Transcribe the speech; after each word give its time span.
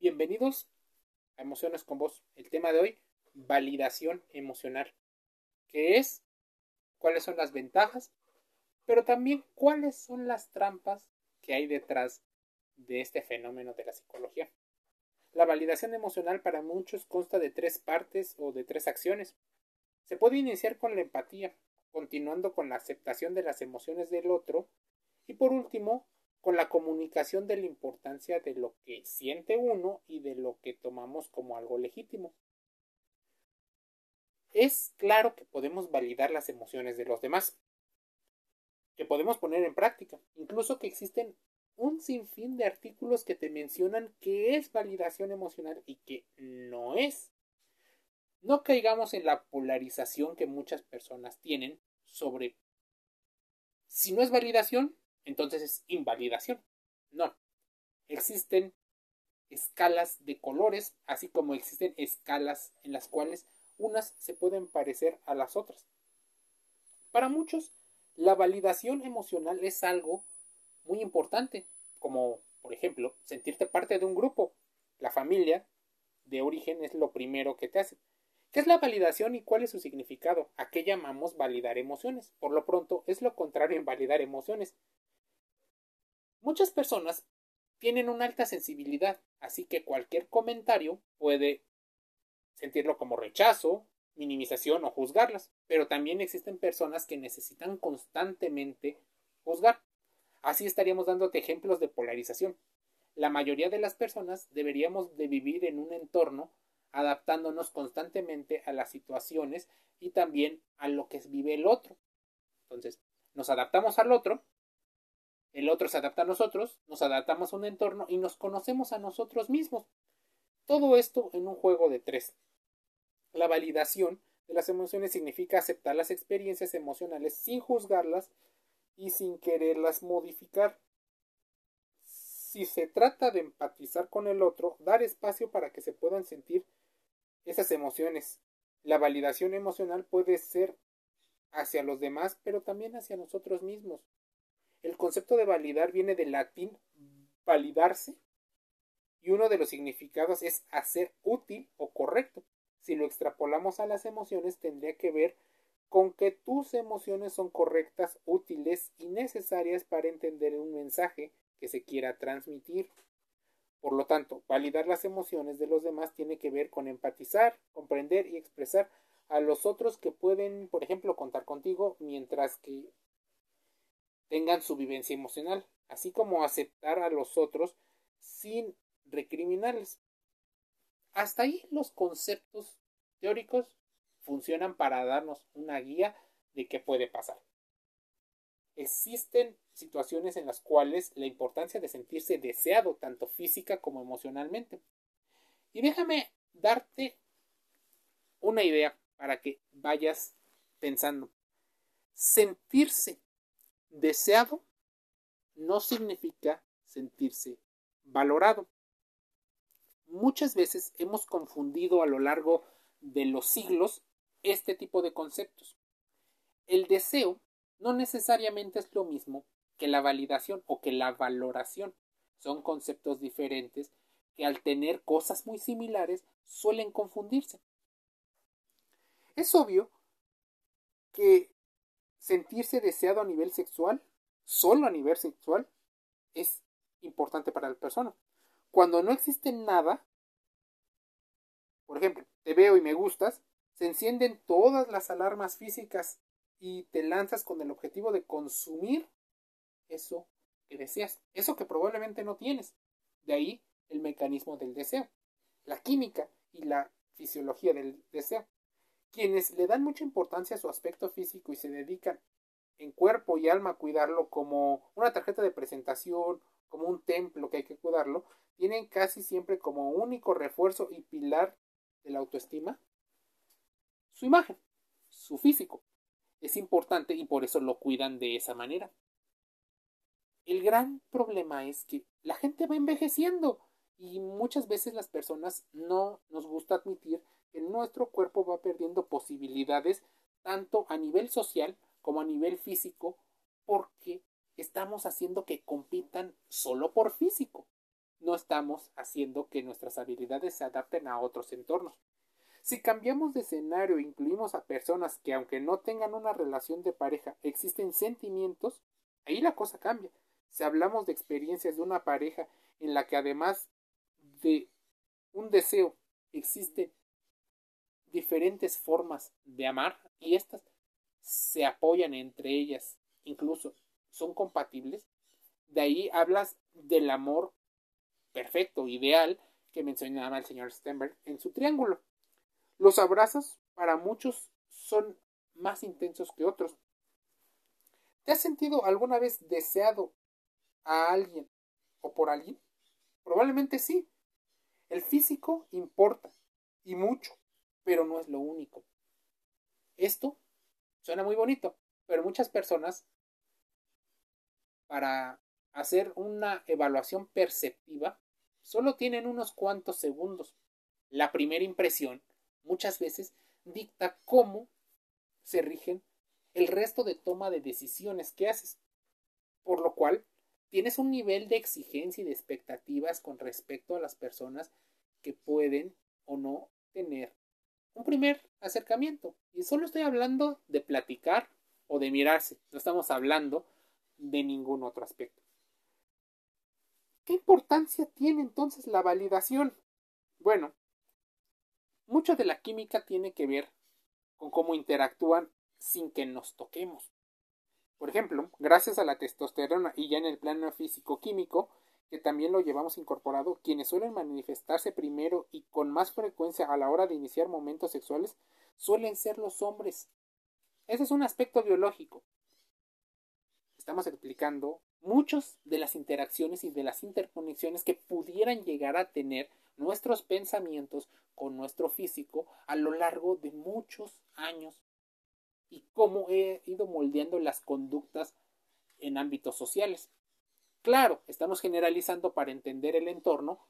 Bienvenidos 0.00 0.66
a 1.36 1.42
Emociones 1.42 1.84
con 1.84 1.98
Vos. 1.98 2.24
El 2.34 2.48
tema 2.48 2.72
de 2.72 2.80
hoy, 2.80 2.98
validación 3.34 4.24
emocional. 4.32 4.94
¿Qué 5.68 5.98
es? 5.98 6.22
¿Cuáles 6.96 7.22
son 7.22 7.36
las 7.36 7.52
ventajas? 7.52 8.10
Pero 8.86 9.04
también 9.04 9.44
cuáles 9.54 9.98
son 9.98 10.26
las 10.26 10.50
trampas 10.52 11.06
que 11.42 11.52
hay 11.52 11.66
detrás 11.66 12.22
de 12.78 13.02
este 13.02 13.20
fenómeno 13.20 13.74
de 13.74 13.84
la 13.84 13.92
psicología. 13.92 14.50
La 15.34 15.44
validación 15.44 15.92
emocional 15.92 16.40
para 16.40 16.62
muchos 16.62 17.04
consta 17.04 17.38
de 17.38 17.50
tres 17.50 17.78
partes 17.78 18.36
o 18.38 18.52
de 18.52 18.64
tres 18.64 18.88
acciones. 18.88 19.36
Se 20.06 20.16
puede 20.16 20.38
iniciar 20.38 20.78
con 20.78 20.94
la 20.94 21.02
empatía, 21.02 21.54
continuando 21.92 22.54
con 22.54 22.70
la 22.70 22.76
aceptación 22.76 23.34
de 23.34 23.42
las 23.42 23.60
emociones 23.60 24.08
del 24.08 24.30
otro 24.30 24.66
y 25.26 25.34
por 25.34 25.52
último 25.52 26.06
con 26.40 26.56
la 26.56 26.68
comunicación 26.68 27.46
de 27.46 27.56
la 27.56 27.66
importancia 27.66 28.40
de 28.40 28.54
lo 28.54 28.74
que 28.84 29.04
siente 29.04 29.56
uno 29.56 30.00
y 30.06 30.20
de 30.20 30.34
lo 30.34 30.58
que 30.62 30.74
tomamos 30.74 31.28
como 31.28 31.56
algo 31.56 31.78
legítimo. 31.78 32.32
Es 34.52 34.92
claro 34.96 35.34
que 35.34 35.44
podemos 35.44 35.90
validar 35.90 36.30
las 36.30 36.48
emociones 36.48 36.96
de 36.96 37.04
los 37.04 37.20
demás, 37.20 37.58
que 38.96 39.04
podemos 39.04 39.38
poner 39.38 39.64
en 39.64 39.74
práctica, 39.74 40.18
incluso 40.36 40.78
que 40.78 40.86
existen 40.86 41.36
un 41.76 42.00
sinfín 42.00 42.56
de 42.56 42.64
artículos 42.64 43.24
que 43.24 43.34
te 43.34 43.48
mencionan 43.48 44.14
qué 44.20 44.56
es 44.56 44.72
validación 44.72 45.32
emocional 45.32 45.82
y 45.86 45.96
qué 46.06 46.26
no 46.36 46.96
es. 46.96 47.32
No 48.42 48.62
caigamos 48.62 49.14
en 49.14 49.24
la 49.24 49.44
polarización 49.44 50.36
que 50.36 50.46
muchas 50.46 50.82
personas 50.82 51.38
tienen 51.38 51.78
sobre 52.04 52.56
si 53.86 54.12
no 54.12 54.22
es 54.22 54.30
validación, 54.30 54.94
entonces 55.24 55.62
es 55.62 55.84
invalidación. 55.86 56.62
No. 57.10 57.34
Existen 58.08 58.72
escalas 59.50 60.24
de 60.24 60.40
colores, 60.40 60.94
así 61.06 61.28
como 61.28 61.54
existen 61.54 61.94
escalas 61.96 62.72
en 62.84 62.92
las 62.92 63.08
cuales 63.08 63.46
unas 63.78 64.14
se 64.18 64.34
pueden 64.34 64.68
parecer 64.68 65.18
a 65.26 65.34
las 65.34 65.56
otras. 65.56 65.86
Para 67.10 67.28
muchos, 67.28 67.72
la 68.16 68.34
validación 68.34 69.04
emocional 69.04 69.58
es 69.64 69.82
algo 69.82 70.24
muy 70.84 71.00
importante, 71.00 71.66
como 71.98 72.40
por 72.62 72.72
ejemplo 72.72 73.14
sentirte 73.24 73.66
parte 73.66 73.98
de 73.98 74.04
un 74.04 74.14
grupo. 74.14 74.52
La 74.98 75.10
familia 75.10 75.66
de 76.26 76.42
origen 76.42 76.84
es 76.84 76.94
lo 76.94 77.12
primero 77.12 77.56
que 77.56 77.68
te 77.68 77.80
hace. 77.80 77.96
¿Qué 78.52 78.60
es 78.60 78.66
la 78.66 78.78
validación 78.78 79.34
y 79.34 79.42
cuál 79.42 79.62
es 79.62 79.70
su 79.70 79.80
significado? 79.80 80.50
¿A 80.56 80.70
qué 80.70 80.84
llamamos 80.84 81.36
validar 81.36 81.78
emociones? 81.78 82.32
Por 82.40 82.52
lo 82.52 82.66
pronto, 82.66 83.04
es 83.06 83.22
lo 83.22 83.34
contrario 83.34 83.76
en 83.76 83.84
validar 83.84 84.20
emociones. 84.20 84.74
Muchas 86.40 86.70
personas 86.70 87.24
tienen 87.78 88.08
una 88.08 88.26
alta 88.26 88.46
sensibilidad, 88.46 89.20
así 89.40 89.64
que 89.64 89.84
cualquier 89.84 90.28
comentario 90.28 91.00
puede 91.18 91.62
sentirlo 92.54 92.98
como 92.98 93.16
rechazo, 93.16 93.86
minimización 94.16 94.84
o 94.84 94.90
juzgarlas, 94.90 95.50
pero 95.66 95.88
también 95.88 96.20
existen 96.20 96.58
personas 96.58 97.06
que 97.06 97.16
necesitan 97.16 97.76
constantemente 97.78 98.98
juzgar. 99.44 99.80
Así 100.42 100.66
estaríamos 100.66 101.06
dándote 101.06 101.38
ejemplos 101.38 101.80
de 101.80 101.88
polarización. 101.88 102.56
La 103.14 103.30
mayoría 103.30 103.70
de 103.70 103.78
las 103.78 103.94
personas 103.94 104.48
deberíamos 104.52 105.16
de 105.16 105.28
vivir 105.28 105.64
en 105.64 105.78
un 105.78 105.92
entorno 105.92 106.52
adaptándonos 106.92 107.70
constantemente 107.70 108.62
a 108.66 108.72
las 108.72 108.90
situaciones 108.90 109.68
y 110.00 110.10
también 110.10 110.62
a 110.76 110.88
lo 110.88 111.08
que 111.08 111.20
vive 111.28 111.54
el 111.54 111.66
otro. 111.66 111.96
Entonces, 112.64 113.00
nos 113.34 113.50
adaptamos 113.50 113.98
al 113.98 114.12
otro 114.12 114.42
el 115.52 115.68
otro 115.68 115.88
se 115.88 115.98
adapta 115.98 116.22
a 116.22 116.26
nosotros, 116.26 116.78
nos 116.86 117.02
adaptamos 117.02 117.52
a 117.52 117.56
un 117.56 117.64
entorno 117.64 118.06
y 118.08 118.18
nos 118.18 118.36
conocemos 118.36 118.92
a 118.92 118.98
nosotros 118.98 119.50
mismos. 119.50 119.86
Todo 120.66 120.96
esto 120.96 121.30
en 121.32 121.48
un 121.48 121.56
juego 121.56 121.88
de 121.88 121.98
tres. 121.98 122.36
La 123.32 123.48
validación 123.48 124.20
de 124.46 124.54
las 124.54 124.68
emociones 124.68 125.12
significa 125.12 125.58
aceptar 125.58 125.96
las 125.96 126.10
experiencias 126.10 126.74
emocionales 126.74 127.34
sin 127.34 127.60
juzgarlas 127.60 128.30
y 128.96 129.10
sin 129.10 129.38
quererlas 129.38 130.02
modificar. 130.02 130.78
Si 132.04 132.64
se 132.64 132.86
trata 132.86 133.30
de 133.30 133.40
empatizar 133.40 134.08
con 134.08 134.26
el 134.26 134.42
otro, 134.42 134.76
dar 134.80 135.02
espacio 135.02 135.50
para 135.50 135.70
que 135.70 135.80
se 135.80 135.92
puedan 135.92 136.24
sentir 136.24 136.64
esas 137.44 137.70
emociones. 137.70 138.40
La 138.82 138.98
validación 138.98 139.54
emocional 139.54 140.04
puede 140.04 140.38
ser 140.38 140.76
hacia 141.52 141.82
los 141.82 142.00
demás, 142.00 142.38
pero 142.42 142.62
también 142.62 142.96
hacia 142.96 143.16
nosotros 143.16 143.62
mismos. 143.62 144.00
El 144.82 144.96
concepto 144.96 145.36
de 145.36 145.44
validar 145.44 145.92
viene 145.92 146.14
del 146.14 146.32
latín 146.32 146.76
validarse 147.44 148.14
y 149.22 149.30
uno 149.30 149.48
de 149.48 149.58
los 149.58 149.68
significados 149.68 150.42
es 150.42 150.64
hacer 150.70 151.12
útil 151.22 151.68
o 151.76 151.90
correcto. 151.90 152.42
Si 152.80 152.94
lo 152.94 153.04
extrapolamos 153.04 153.80
a 153.80 153.86
las 153.86 154.06
emociones 154.06 154.58
tendría 154.58 154.96
que 154.96 155.10
ver 155.10 155.36
con 155.88 156.12
que 156.12 156.30
tus 156.30 156.72
emociones 156.74 157.32
son 157.32 157.50
correctas, 157.50 158.18
útiles 158.24 158.92
y 158.98 159.08
necesarias 159.08 159.84
para 159.84 160.08
entender 160.08 160.54
un 160.54 160.72
mensaje 160.72 161.32
que 161.58 161.68
se 161.68 161.82
quiera 161.82 162.16
transmitir. 162.16 162.88
Por 163.80 163.94
lo 163.94 164.06
tanto, 164.06 164.42
validar 164.46 164.86
las 164.86 165.04
emociones 165.04 165.58
de 165.58 165.66
los 165.66 165.82
demás 165.82 166.14
tiene 166.14 166.38
que 166.38 166.50
ver 166.50 166.70
con 166.70 166.86
empatizar, 166.86 167.58
comprender 167.72 168.26
y 168.26 168.36
expresar 168.36 168.88
a 169.28 169.40
los 169.40 169.66
otros 169.66 169.98
que 169.98 170.12
pueden, 170.12 170.68
por 170.68 170.84
ejemplo, 170.84 171.16
contar 171.16 171.44
contigo, 171.44 171.96
mientras 171.98 172.56
que 172.58 172.84
tengan 174.30 174.62
su 174.62 174.76
vivencia 174.76 175.12
emocional, 175.12 175.66
así 175.88 176.12
como 176.12 176.44
aceptar 176.44 177.00
a 177.00 177.10
los 177.10 177.36
otros 177.36 177.76
sin 178.20 178.74
recriminarles. 179.06 180.00
Hasta 181.12 181.42
ahí 181.42 181.66
los 181.70 181.90
conceptos 181.90 182.78
teóricos 183.18 183.76
funcionan 184.20 184.76
para 184.76 185.04
darnos 185.04 185.44
una 185.52 185.78
guía 185.80 186.16
de 186.54 186.68
qué 186.68 186.78
puede 186.78 187.08
pasar. 187.08 187.38
Existen 188.76 189.58
situaciones 189.72 190.36
en 190.36 190.46
las 190.46 190.60
cuales 190.60 191.10
la 191.16 191.26
importancia 191.26 191.80
de 191.80 191.88
sentirse 191.88 192.38
deseado 192.38 192.94
tanto 192.94 193.26
física 193.26 193.80
como 193.80 194.00
emocionalmente. 194.00 194.80
Y 195.72 195.82
déjame 195.82 196.30
darte 196.52 197.18
una 198.38 198.62
idea 198.62 198.96
para 199.16 199.40
que 199.40 199.60
vayas 199.72 200.36
pensando. 200.78 201.30
Sentirse 202.14 203.18
Deseado 203.90 204.62
no 205.54 205.80
significa 205.80 206.62
sentirse 206.84 207.58
valorado. 208.04 208.66
Muchas 210.06 210.54
veces 210.54 210.92
hemos 210.98 211.26
confundido 211.26 212.02
a 212.02 212.06
lo 212.06 212.18
largo 212.18 212.64
de 213.00 213.26
los 213.26 213.46
siglos 213.46 214.02
este 214.42 214.74
tipo 214.74 215.02
de 215.02 215.12
conceptos. 215.12 215.76
El 216.66 216.86
deseo 216.86 217.40
no 217.78 217.92
necesariamente 217.92 218.78
es 218.78 218.94
lo 218.94 219.04
mismo 219.04 219.44
que 219.76 219.88
la 219.88 220.00
validación 220.00 220.62
o 220.66 220.80
que 220.80 220.92
la 220.92 221.12
valoración. 221.12 221.94
Son 222.38 222.62
conceptos 222.62 223.20
diferentes 223.20 223.90
que 224.36 224.46
al 224.46 224.62
tener 224.62 225.02
cosas 225.02 225.46
muy 225.46 225.58
similares 225.58 226.24
suelen 226.44 226.90
confundirse. 226.92 227.60
Es 229.36 229.54
obvio 229.54 229.90
que 231.12 231.50
sentirse 232.20 232.80
deseado 232.80 233.20
a 233.20 233.24
nivel 233.24 233.52
sexual, 233.52 234.00
solo 234.44 234.86
a 234.86 234.90
nivel 234.90 235.16
sexual, 235.16 235.66
es 236.34 236.62
importante 237.00 237.50
para 237.50 237.68
la 237.68 237.74
persona. 237.74 238.14
Cuando 238.70 239.02
no 239.02 239.10
existe 239.10 239.52
nada, 239.52 240.04
por 241.86 241.96
ejemplo, 241.96 242.24
te 242.44 242.54
veo 242.54 242.76
y 242.76 242.80
me 242.80 242.94
gustas, 242.94 243.42
se 243.74 243.86
encienden 243.86 244.40
todas 244.46 244.88
las 244.88 245.10
alarmas 245.10 245.56
físicas 245.56 246.20
y 246.60 246.84
te 246.84 247.02
lanzas 247.02 247.42
con 247.42 247.60
el 247.62 247.70
objetivo 247.70 248.12
de 248.12 248.22
consumir 248.22 249.08
eso 249.88 250.28
que 250.68 250.76
deseas, 250.76 251.20
eso 251.34 251.56
que 251.56 251.64
probablemente 251.64 252.22
no 252.22 252.36
tienes. 252.36 252.74
De 253.24 253.32
ahí 253.32 253.62
el 253.88 254.00
mecanismo 254.00 254.56
del 254.56 254.74
deseo, 254.74 255.08
la 255.64 255.80
química 255.80 256.28
y 256.52 256.62
la 256.62 256.92
fisiología 257.14 257.72
del 257.72 258.04
deseo. 258.12 258.46
Quienes 259.12 259.52
le 259.52 259.66
dan 259.66 259.82
mucha 259.82 260.04
importancia 260.04 260.56
a 260.56 260.60
su 260.60 260.68
aspecto 260.68 261.08
físico 261.10 261.52
y 261.52 261.56
se 261.56 261.70
dedican 261.70 262.20
en 262.78 262.92
cuerpo 262.92 263.38
y 263.38 263.48
alma 263.48 263.70
a 263.70 263.74
cuidarlo 263.74 264.28
como 264.28 264.82
una 264.94 265.12
tarjeta 265.12 265.42
de 265.42 265.50
presentación, 265.50 266.40
como 266.68 266.84
un 266.84 267.02
templo 267.02 267.50
que 267.50 267.58
hay 267.58 267.64
que 267.64 267.76
cuidarlo, 267.76 268.24
tienen 268.56 268.86
casi 268.86 269.22
siempre 269.22 269.58
como 269.58 269.90
único 269.90 270.34
refuerzo 270.34 270.88
y 270.90 271.02
pilar 271.02 271.56
de 272.04 272.10
la 272.10 272.20
autoestima 272.20 272.78
su 274.12 274.26
imagen, 274.26 274.58
su 275.08 275.38
físico. 275.38 275.82
Es 276.40 276.56
importante 276.56 277.14
y 277.14 277.24
por 277.24 277.44
eso 277.44 277.60
lo 277.60 277.78
cuidan 277.78 278.18
de 278.18 278.36
esa 278.36 278.54
manera. 278.54 278.92
El 280.44 280.62
gran 280.62 281.00
problema 281.10 281.66
es 281.66 281.84
que 281.84 282.04
la 282.22 282.34
gente 282.34 282.66
va 282.66 282.76
envejeciendo 282.76 283.60
y 283.98 284.20
muchas 284.20 284.68
veces 284.68 284.94
las 284.94 285.08
personas 285.08 285.64
no 285.72 286.20
nos 286.28 286.46
gusta 286.46 286.76
admitir 286.76 287.22
que 287.52 287.60
nuestro 287.60 288.06
cuerpo 288.06 288.44
va 288.44 288.58
perdiendo 288.58 289.06
posibilidades 289.06 290.02
tanto 290.42 290.86
a 290.88 290.96
nivel 290.96 291.28
social 291.28 291.76
como 292.02 292.20
a 292.20 292.24
nivel 292.24 292.58
físico 292.58 293.16
porque 293.66 294.22
estamos 294.56 295.06
haciendo 295.06 295.44
que 295.44 295.62
compitan 295.62 296.34
solo 296.48 296.92
por 296.92 297.12
físico. 297.12 297.66
no 298.20 298.34
estamos 298.34 298.90
haciendo 298.96 299.48
que 299.48 299.62
nuestras 299.62 299.96
habilidades 299.96 300.52
se 300.52 300.64
adapten 300.64 301.08
a 301.08 301.18
otros 301.18 301.54
entornos. 301.54 301.94
Si 302.60 302.82
cambiamos 302.82 303.32
de 303.32 303.40
escenario 303.40 303.96
e 303.96 304.02
incluimos 304.02 304.54
a 304.54 304.64
personas 304.64 305.16
que 305.24 305.32
aunque 305.32 305.58
no 305.58 305.78
tengan 305.78 306.12
una 306.12 306.34
relación 306.34 306.82
de 306.82 306.92
pareja, 306.92 307.34
existen 307.42 307.94
sentimientos, 307.94 308.82
ahí 309.24 309.40
la 309.40 309.54
cosa 309.54 309.78
cambia. 309.78 310.10
Si 310.50 310.62
hablamos 310.62 311.06
de 311.06 311.12
experiencias 311.12 311.76
de 311.76 311.82
una 311.82 312.04
pareja 312.04 312.46
en 312.80 312.92
la 312.92 313.06
que 313.06 313.16
además 313.16 313.70
de 314.42 314.68
un 315.32 315.50
deseo 315.50 315.94
existen 316.32 316.92
diferentes 318.10 318.78
formas 318.78 319.32
de 319.44 319.66
amar 319.66 320.00
y 320.18 320.34
estas 320.34 320.62
se 321.20 321.64
apoyan 321.64 322.14
entre 322.14 322.50
ellas, 322.50 322.98
incluso 323.24 323.74
son 324.10 324.34
compatibles, 324.34 325.06
de 325.68 325.80
ahí 325.80 326.10
hablas 326.12 326.56
del 326.74 327.10
amor 327.10 327.52
perfecto, 328.32 328.88
ideal, 328.88 329.40
que 329.72 329.84
mencionaba 329.84 330.38
el 330.38 330.44
señor 330.44 330.72
Stenberg 330.72 331.16
en 331.24 331.38
su 331.38 331.52
triángulo. 331.52 332.00
Los 332.78 332.98
abrazos 332.98 333.60
para 333.74 333.96
muchos 333.96 334.50
son 334.68 335.16
más 335.54 335.82
intensos 335.82 336.32
que 336.32 336.44
otros. 336.44 336.76
¿Te 338.24 338.32
has 338.32 338.40
sentido 338.40 338.84
alguna 338.84 339.18
vez 339.18 339.46
deseado 339.48 340.12
a 340.84 341.12
alguien 341.12 341.48
o 342.00 342.12
por 342.12 342.30
alguien? 342.30 342.58
Probablemente 343.22 343.78
sí. 343.78 344.08
El 344.88 345.02
físico 345.02 345.68
importa 345.70 346.32
y 346.84 346.96
mucho, 346.96 347.32
pero 347.84 348.04
no 348.04 348.20
es 348.20 348.28
lo 348.28 348.40
único. 348.40 348.84
Esto 349.96 350.38
suena 351.00 351.22
muy 351.22 351.36
bonito, 351.36 351.76
pero 352.06 352.22
muchas 352.22 352.48
personas 352.48 353.04
para 354.86 355.40
hacer 355.72 356.12
una 356.16 356.64
evaluación 356.66 357.26
perceptiva 357.28 358.18
solo 358.62 358.96
tienen 358.96 359.26
unos 359.26 359.52
cuantos 359.52 359.98
segundos. 359.98 360.56
La 361.10 361.32
primera 361.32 361.64
impresión 361.64 362.22
muchas 362.64 362.98
veces 362.98 363.34
dicta 363.64 364.18
cómo 364.24 364.68
se 365.42 365.62
rigen 365.62 366.02
el 366.54 366.66
resto 366.66 367.04
de 367.04 367.14
toma 367.14 367.50
de 367.50 367.60
decisiones 367.60 368.32
que 368.32 368.48
haces. 368.48 368.78
Por 369.62 369.80
lo 369.80 369.94
cual, 369.94 370.24
tienes 370.70 370.98
un 370.98 371.10
nivel 371.10 371.48
de 371.48 371.56
exigencia 371.56 372.22
y 372.22 372.24
de 372.24 372.32
expectativas 372.32 373.20
con 373.20 373.38
respecto 373.38 373.96
a 373.96 374.00
las 374.00 374.14
personas 374.14 374.72
que 375.22 375.32
pueden 375.32 375.94
o 376.24 376.36
no 376.36 376.70
tener 376.92 377.34
un 377.94 378.04
primer 378.04 378.42
acercamiento. 378.60 379.34
Y 379.54 379.62
solo 379.62 379.84
estoy 379.84 380.02
hablando 380.02 380.60
de 380.68 380.80
platicar 380.80 381.48
o 381.86 381.98
de 381.98 382.10
mirarse. 382.10 382.58
No 382.72 382.78
estamos 382.78 383.10
hablando 383.10 383.64
de 384.18 384.42
ningún 384.44 384.82
otro 384.82 385.04
aspecto. 385.04 385.42
¿Qué 387.24 387.34
importancia 387.34 388.06
tiene 388.06 388.42
entonces 388.42 388.86
la 388.86 389.02
validación? 389.02 389.74
Bueno, 390.38 390.72
mucho 392.06 392.34
de 392.36 392.44
la 392.44 392.60
química 392.60 393.04
tiene 393.04 393.32
que 393.32 393.46
ver 393.46 393.68
con 394.36 394.50
cómo 394.50 394.74
interactúan 394.74 395.50
sin 395.78 396.10
que 396.10 396.26
nos 396.26 396.54
toquemos. 396.56 397.12
Por 397.98 398.08
ejemplo, 398.08 398.50
gracias 398.58 398.98
a 398.98 399.04
la 399.04 399.18
testosterona 399.18 399.92
y 399.94 400.08
ya 400.08 400.18
en 400.18 400.24
el 400.24 400.38
plano 400.38 400.72
físico-químico, 400.72 401.68
que 402.10 402.18
también 402.18 402.50
lo 402.52 402.60
llevamos 402.60 402.98
incorporado, 402.98 403.60
quienes 403.62 403.88
suelen 403.88 404.12
manifestarse 404.12 404.90
primero 404.90 405.46
y 405.52 405.62
con 405.70 405.90
más 405.90 406.10
frecuencia 406.12 406.66
a 406.66 406.76
la 406.76 406.90
hora 406.90 407.06
de 407.06 407.14
iniciar 407.14 407.46
momentos 407.46 407.92
sexuales 407.92 408.36
suelen 408.76 409.16
ser 409.16 409.38
los 409.38 409.62
hombres. 409.62 410.08
Ese 410.88 411.04
es 411.04 411.12
un 411.12 411.22
aspecto 411.22 411.62
biológico. 411.62 412.22
Estamos 413.78 414.08
explicando 414.08 414.80
muchas 415.02 415.58
de 415.64 415.78
las 415.78 415.94
interacciones 415.94 416.64
y 416.64 416.70
de 416.70 416.82
las 416.82 417.04
interconexiones 417.04 417.84
que 417.84 417.94
pudieran 417.94 418.64
llegar 418.64 418.96
a 418.96 419.10
tener 419.10 419.48
nuestros 419.76 420.22
pensamientos 420.22 421.08
con 421.34 421.56
nuestro 421.56 421.88
físico 421.88 422.46
a 422.66 422.74
lo 422.74 422.92
largo 422.92 423.36
de 423.36 423.52
muchos 423.52 424.20
años 424.34 424.80
y 425.70 425.84
cómo 425.94 426.26
he 426.28 426.62
ido 426.66 426.86
moldeando 426.86 427.38
las 427.38 427.60
conductas 427.60 428.34
en 428.98 429.16
ámbitos 429.16 429.56
sociales. 429.56 430.10
Claro, 430.82 431.22
estamos 431.26 431.60
generalizando 431.60 432.32
para 432.32 432.52
entender 432.52 432.96
el 432.96 433.08
entorno. 433.08 433.60